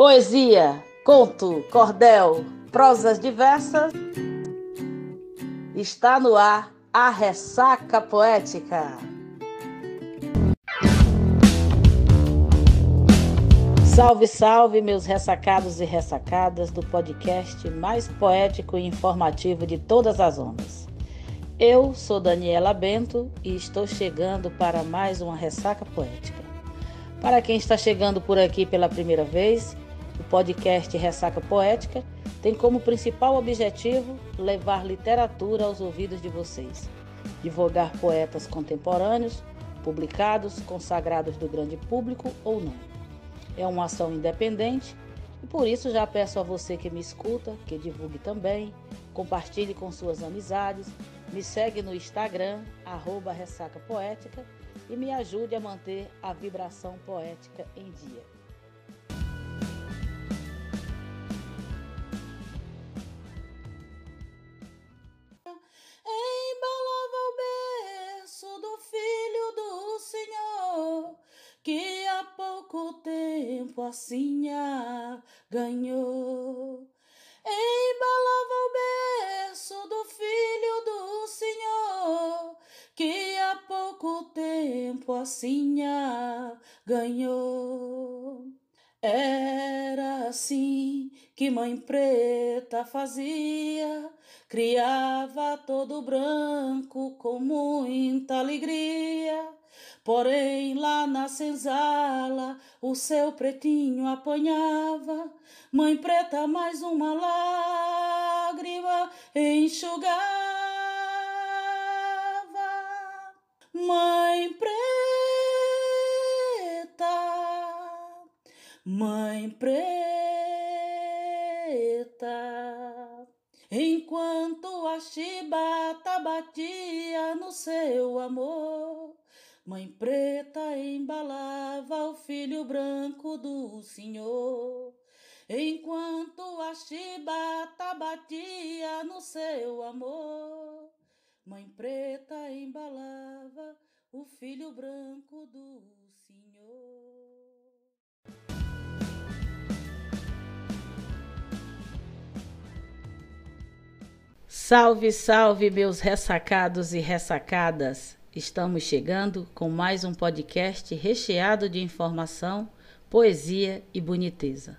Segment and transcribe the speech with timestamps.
[0.00, 2.42] Poesia, conto, cordel,
[2.72, 3.92] prosas diversas.
[5.76, 8.96] Está no ar a ressaca poética.
[13.84, 20.38] Salve, salve, meus ressacados e ressacadas do podcast mais poético e informativo de todas as
[20.38, 20.88] ondas.
[21.58, 26.40] Eu sou Daniela Bento e estou chegando para mais uma ressaca poética.
[27.20, 29.76] Para quem está chegando por aqui pela primeira vez,
[30.20, 32.04] o podcast Ressaca Poética
[32.42, 36.90] tem como principal objetivo levar literatura aos ouvidos de vocês,
[37.42, 39.42] divulgar poetas contemporâneos,
[39.82, 42.74] publicados, consagrados do grande público ou não.
[43.56, 44.94] É uma ação independente
[45.42, 48.74] e por isso já peço a você que me escuta que divulgue também,
[49.14, 50.86] compartilhe com suas amizades,
[51.32, 54.44] me segue no Instagram, arroba Ressaca Poética,
[54.90, 58.39] e me ajude a manter a vibração poética em dia.
[73.70, 74.48] Tempo assim
[75.48, 76.88] ganhou.
[77.46, 82.56] Embalava o berço do filho do Senhor,
[82.96, 85.76] que há pouco tempo assim
[86.84, 88.44] ganhou.
[89.00, 94.10] Era assim que mãe preta fazia,
[94.48, 99.59] criava todo branco com muita alegria
[100.12, 105.32] Porém, lá na senzala, o seu pretinho apanhava,
[105.70, 110.18] mãe preta, mais uma lágrima enxugava.
[113.72, 114.74] Mãe preta,
[118.84, 119.78] mãe preta,
[123.70, 129.19] enquanto a chibata batia no seu amor
[129.70, 134.92] Mãe preta embalava o filho branco do Senhor,
[135.48, 140.90] enquanto a chibata batia no seu amor.
[141.46, 143.76] Mãe preta embalava
[144.10, 145.84] o filho branco do
[146.16, 147.30] Senhor.
[154.48, 158.19] Salve, salve, meus ressacados e ressacadas!
[158.34, 162.70] Estamos chegando com mais um podcast recheado de informação,
[163.10, 164.78] poesia e boniteza.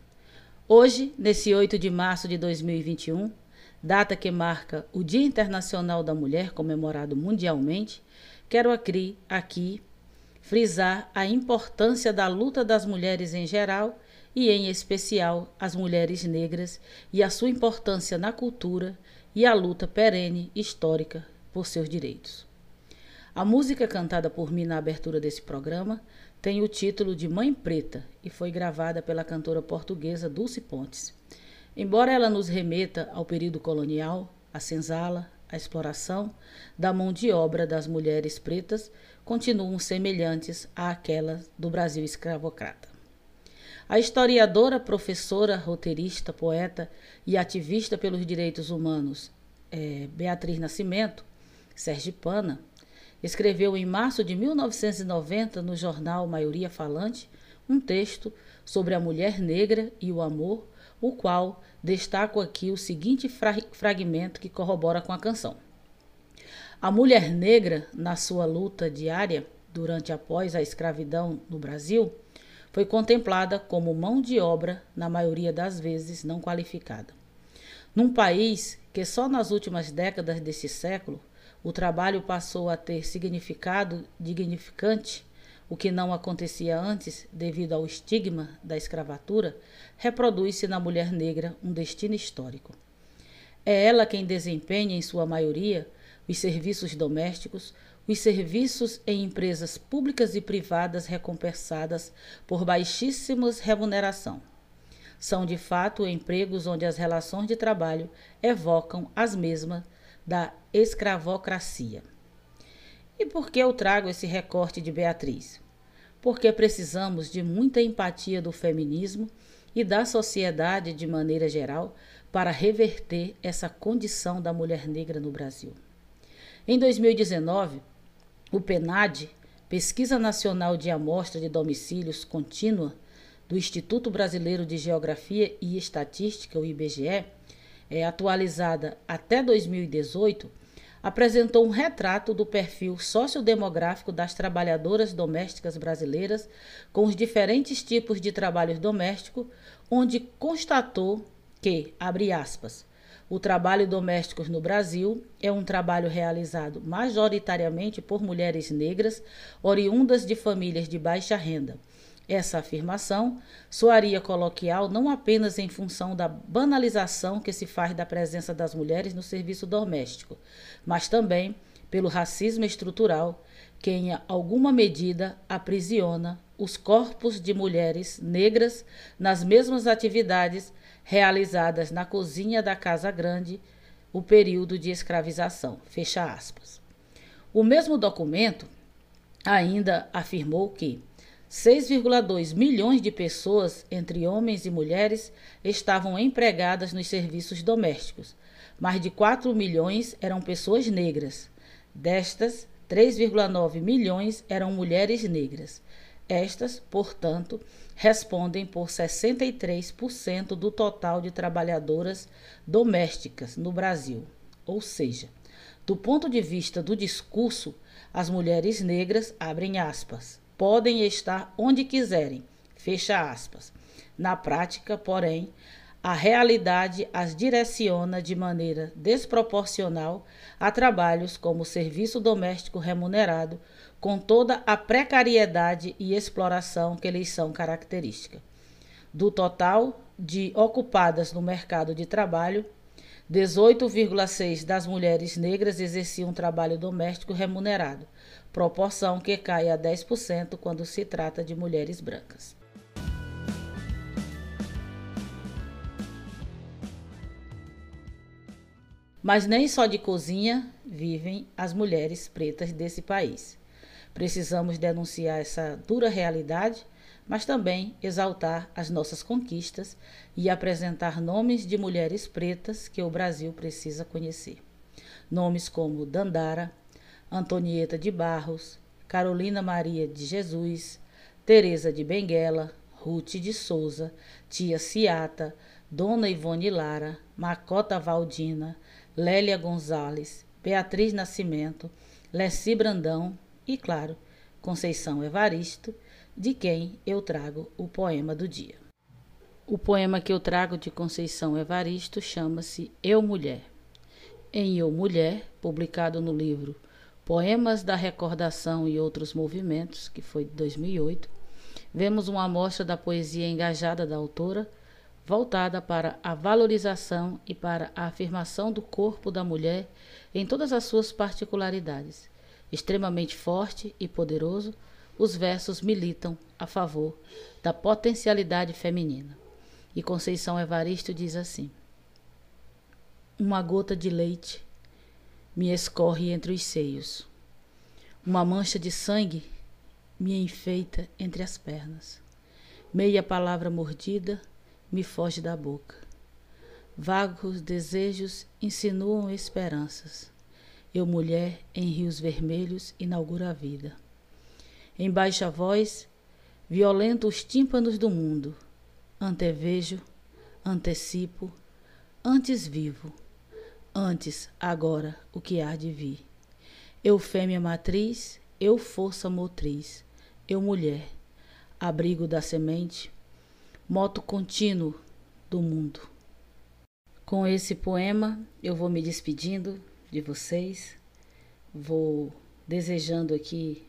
[0.70, 3.30] Hoje, nesse 8 de março de 2021,
[3.84, 8.02] data que marca o Dia Internacional da Mulher, comemorado mundialmente,
[8.48, 9.82] quero aqui, aqui
[10.40, 14.00] frisar a importância da luta das mulheres em geral
[14.34, 16.80] e, em especial, as mulheres negras
[17.12, 18.98] e a sua importância na cultura
[19.36, 22.50] e a luta perene histórica por seus direitos.
[23.34, 26.02] A música cantada por mim na abertura desse programa
[26.42, 31.14] tem o título de Mãe Preta e foi gravada pela cantora portuguesa Dulce Pontes.
[31.75, 36.36] Embora ela nos remeta ao período colonial, a senzala, a exploração
[36.78, 38.91] da mão de obra das mulheres pretas
[39.24, 42.90] continuam semelhantes àquelas do Brasil escravocrata.
[43.88, 46.91] A historiadora, professora, roteirista, poeta
[47.25, 49.31] e ativista pelos direitos humanos
[49.72, 51.24] é, Beatriz Nascimento,
[51.74, 52.59] sergipana,
[53.24, 57.30] escreveu em março de 1990 no jornal Maioria Falante
[57.70, 58.34] um texto
[58.66, 60.68] sobre a mulher negra e o amor,
[61.00, 65.58] o qual destaco aqui o seguinte fra fragmento que corrobora com a canção.
[66.82, 72.14] A mulher negra, na sua luta diária durante após a escravidão no Brasil,
[72.74, 77.14] foi contemplada como mão de obra, na maioria das vezes não qualificada.
[77.94, 81.22] Num país que só nas últimas décadas desse século
[81.64, 85.26] o trabalho passou a ter significado dignificante,
[85.70, 89.56] o que não acontecia antes devido ao estigma da escravatura,
[89.96, 92.74] reproduz-se na mulher negra um destino histórico.
[93.66, 95.88] É ela quem desempenha, em sua maioria,
[96.28, 97.74] os serviços domésticos,
[98.08, 102.12] os serviços em empresas públicas e privadas recompensadas
[102.47, 104.41] por baixíssimas remuneração.
[105.20, 108.09] São, de fato, empregos onde as relações de trabalho
[108.41, 109.84] evocam as mesmas
[110.26, 112.03] da escravocracia.
[113.20, 115.62] E por que eu trago esse recorte de Beatriz?
[116.22, 119.28] Porque precisamos de muita empatia do feminismo
[119.76, 121.96] e da sociedade de maneira geral
[122.32, 125.73] para reverter essa condição da mulher negra no Brasil.
[126.68, 127.82] Em 2019,
[128.52, 129.29] o PENAD,
[129.68, 132.94] Pesquisa Nacional de Amostra de Domicílios Contínua,
[133.47, 137.26] do Instituto Brasileiro de Geografia e Estatística, o IBGE,
[137.91, 140.49] é, atualizada até 2018,
[141.03, 146.47] apresentou um retrato do perfil sociodemográfico das trabalhadoras domésticas brasileiras
[146.93, 149.47] com os diferentes tipos de trabalhos domésticos,
[149.90, 151.26] onde constatou
[151.61, 152.85] que, abre aspas,
[153.29, 159.23] o trabalho doméstico no Brasil é um trabalho realizado majoritariamente por mulheres negras,
[159.64, 161.78] oriundas de famílias de baixa renda.
[162.34, 168.54] Essa afirmação soaria coloquial não apenas em função da banalização que se faz da presença
[168.54, 170.38] das mulheres no serviço doméstico,
[170.86, 171.54] mas também
[171.90, 173.44] pelo racismo estrutural
[173.80, 178.86] que, em alguma medida, aprisiona os corpos de mulheres negras
[179.20, 180.72] nas mesmas atividades
[181.04, 183.60] realizadas na cozinha da Casa Grande,
[184.14, 185.80] o período de escravização.
[185.84, 186.80] Fecha aspas.
[187.54, 188.66] O mesmo documento
[189.44, 191.04] ainda afirmou que
[191.52, 198.38] 6,2 milhões de pessoas, entre homens e mulheres, estavam empregadas nos serviços domésticos.
[198.80, 201.50] Mais de 4 milhões eram pessoas negras.
[201.94, 205.82] Destas, 3,9 milhões eram mulheres negras.
[206.30, 207.59] Estas, portanto,
[207.96, 212.30] respondem por 63% do total de trabalhadoras
[212.66, 214.26] domésticas no Brasil.
[214.66, 215.28] Ou seja,
[215.86, 217.76] do ponto de vista do discurso,
[218.14, 222.43] as mulheres negras abrem aspas podem estar onde quiserem.
[222.75, 223.73] Fecha aspas.
[224.16, 225.52] Na prática, porém,
[226.03, 230.23] a realidade as direciona de maneira desproporcional
[230.59, 233.59] a trabalhos como serviço doméstico remunerado,
[233.99, 238.40] com toda a precariedade e exploração que lhes são características.
[239.11, 242.67] Do total de ocupadas no mercado de trabalho,
[243.32, 248.06] 18,6% das mulheres negras exerciam trabalho doméstico remunerado,
[248.52, 252.58] proporção que cai a 10% quando se trata de mulheres brancas.
[259.24, 263.58] Mas nem só de cozinha vivem as mulheres pretas desse país.
[264.13, 266.86] Precisamos denunciar essa dura realidade,
[267.32, 269.96] mas também exaltar as nossas conquistas
[270.36, 274.58] e apresentar nomes de mulheres pretas que o Brasil precisa conhecer.
[275.32, 276.74] Nomes como Dandara,
[277.32, 281.00] Antonieta de Barros, Carolina Maria de Jesus,
[281.46, 284.13] Teresa de Benguela, Ruth de Souza,
[284.50, 285.56] Tia Ciata,
[285.89, 288.75] Dona Ivone Lara, Macota Valdina,
[289.16, 291.89] Lélia Gonzalez, Beatriz Nascimento,
[292.34, 294.18] Lessi Brandão e, claro,
[294.62, 295.96] Conceição Evaristo,
[296.36, 298.75] de quem eu trago o poema do dia.
[299.68, 303.62] O poema que eu trago de Conceição Evaristo chama-se Eu Mulher.
[304.51, 306.75] Em Eu Mulher, publicado no livro
[307.24, 311.30] Poemas da Recordação e Outros Movimentos, que foi de 2008,
[311.94, 314.70] vemos uma amostra da poesia engajada da autora,
[315.25, 319.89] voltada para a valorização e para a afirmação do corpo da mulher
[320.34, 322.30] em todas as suas particularidades.
[322.72, 324.74] Extremamente forte e poderoso,
[325.17, 327.17] os versos militam a favor
[327.62, 329.38] da potencialidade feminina.
[329.96, 331.69] E Conceição Evaristo diz assim:
[333.38, 334.63] Uma gota de leite
[335.55, 337.27] me escorre entre os seios.
[338.25, 339.43] Uma mancha de sangue
[340.19, 342.22] me enfeita entre as pernas.
[342.93, 344.41] Meia palavra mordida
[344.91, 345.96] me foge da boca.
[346.98, 350.32] Vagos desejos insinuam esperanças.
[350.94, 353.96] Eu, mulher, em rios vermelhos, inauguro a vida.
[355.01, 356.08] Em baixa voz,
[356.70, 358.55] violento os tímpanos do mundo.
[359.20, 360.00] Antevejo,
[360.63, 361.51] antecipo,
[362.24, 363.12] antes vivo
[363.96, 366.24] antes, agora, o que há de vir.
[367.03, 370.05] Eu fêmea matriz, eu força motriz,
[370.48, 371.10] eu mulher,
[371.79, 373.12] abrigo da semente,
[373.89, 374.93] moto contínuo
[375.50, 376.00] do mundo.
[377.25, 379.81] Com esse poema, eu vou me despedindo
[380.12, 380.96] de vocês,
[381.74, 382.31] vou
[382.67, 383.84] desejando aqui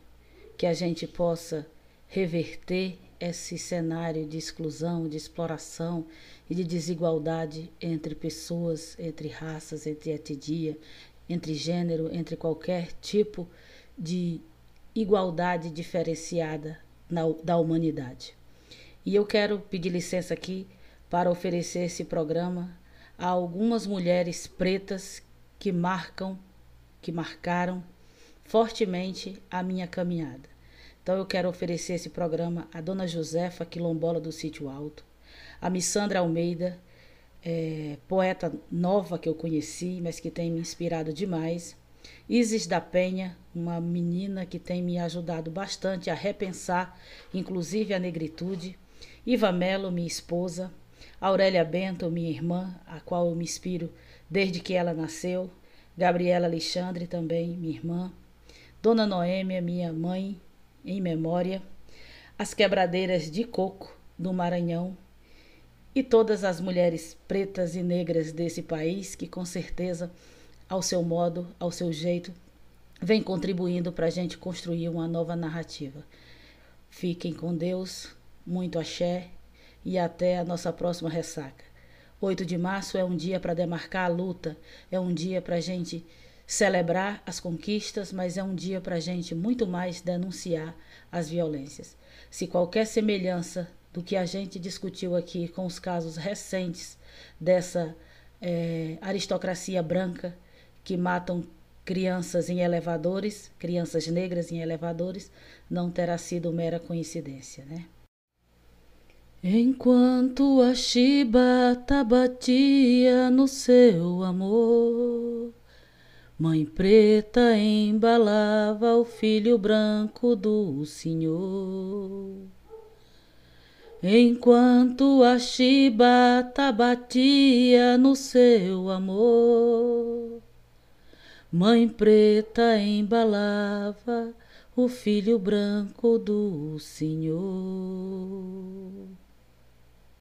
[0.57, 1.67] que a gente possa
[2.07, 6.05] reverter esse cenário de exclusão, de exploração
[6.49, 10.77] e de desigualdade entre pessoas, entre raças, entre etnia,
[11.29, 13.47] entre gênero, entre qualquer tipo
[13.97, 14.41] de
[14.93, 16.77] igualdade diferenciada
[17.09, 18.35] na, da humanidade.
[19.05, 20.67] E eu quero pedir licença aqui
[21.09, 22.77] para oferecer esse programa
[23.17, 25.21] a algumas mulheres pretas
[25.57, 26.37] que marcam,
[27.01, 27.83] que marcaram
[28.45, 30.49] fortemente a minha caminhada.
[31.01, 35.03] Então eu quero oferecer esse programa à Dona Josefa Quilombola do Sítio Alto,
[35.61, 36.79] a Missandra Almeida,
[37.43, 41.75] é, poeta nova que eu conheci, mas que tem me inspirado demais.
[42.27, 46.97] Isis da Penha, uma menina que tem me ajudado bastante a repensar,
[47.33, 48.77] inclusive a negritude.
[49.25, 50.71] Iva Melo, minha esposa,
[51.19, 53.91] Aurélia Bento, minha irmã, a qual eu me inspiro
[54.29, 55.49] desde que ela nasceu,
[55.97, 58.11] Gabriela Alexandre também, minha irmã,
[58.83, 60.37] Dona Noêmia, minha mãe,
[60.83, 61.63] em memória,
[62.37, 64.97] as quebradeiras de coco do Maranhão
[65.95, 70.11] e todas as mulheres pretas e negras desse país que com certeza,
[70.67, 72.33] ao seu modo, ao seu jeito,
[73.01, 76.03] vem contribuindo para a gente construir uma nova narrativa.
[76.89, 78.13] Fiquem com Deus,
[78.45, 79.29] muito axé
[79.85, 81.63] e até a nossa próxima ressaca.
[82.19, 84.57] 8 de março é um dia para demarcar a luta,
[84.91, 86.05] é um dia para a gente
[86.53, 90.75] celebrar as conquistas, mas é um dia para a gente muito mais denunciar
[91.11, 91.97] as violências.
[92.29, 96.95] Se qualquer semelhança do que a gente discutiu aqui com os casos recentes
[97.41, 97.95] dessa
[98.39, 100.37] é, aristocracia branca
[100.83, 101.43] que matam
[101.83, 105.31] crianças em elevadores, crianças negras em elevadores,
[105.67, 107.85] não terá sido mera coincidência, né?
[109.43, 115.51] Enquanto a chibata batia no seu amor,
[116.37, 122.47] Mãe preta embalava o filho branco do Senhor.
[124.01, 130.41] Enquanto a chibata batia no seu amor,
[131.51, 134.33] Mãe preta embalava
[134.75, 137.43] o filho branco do Senhor.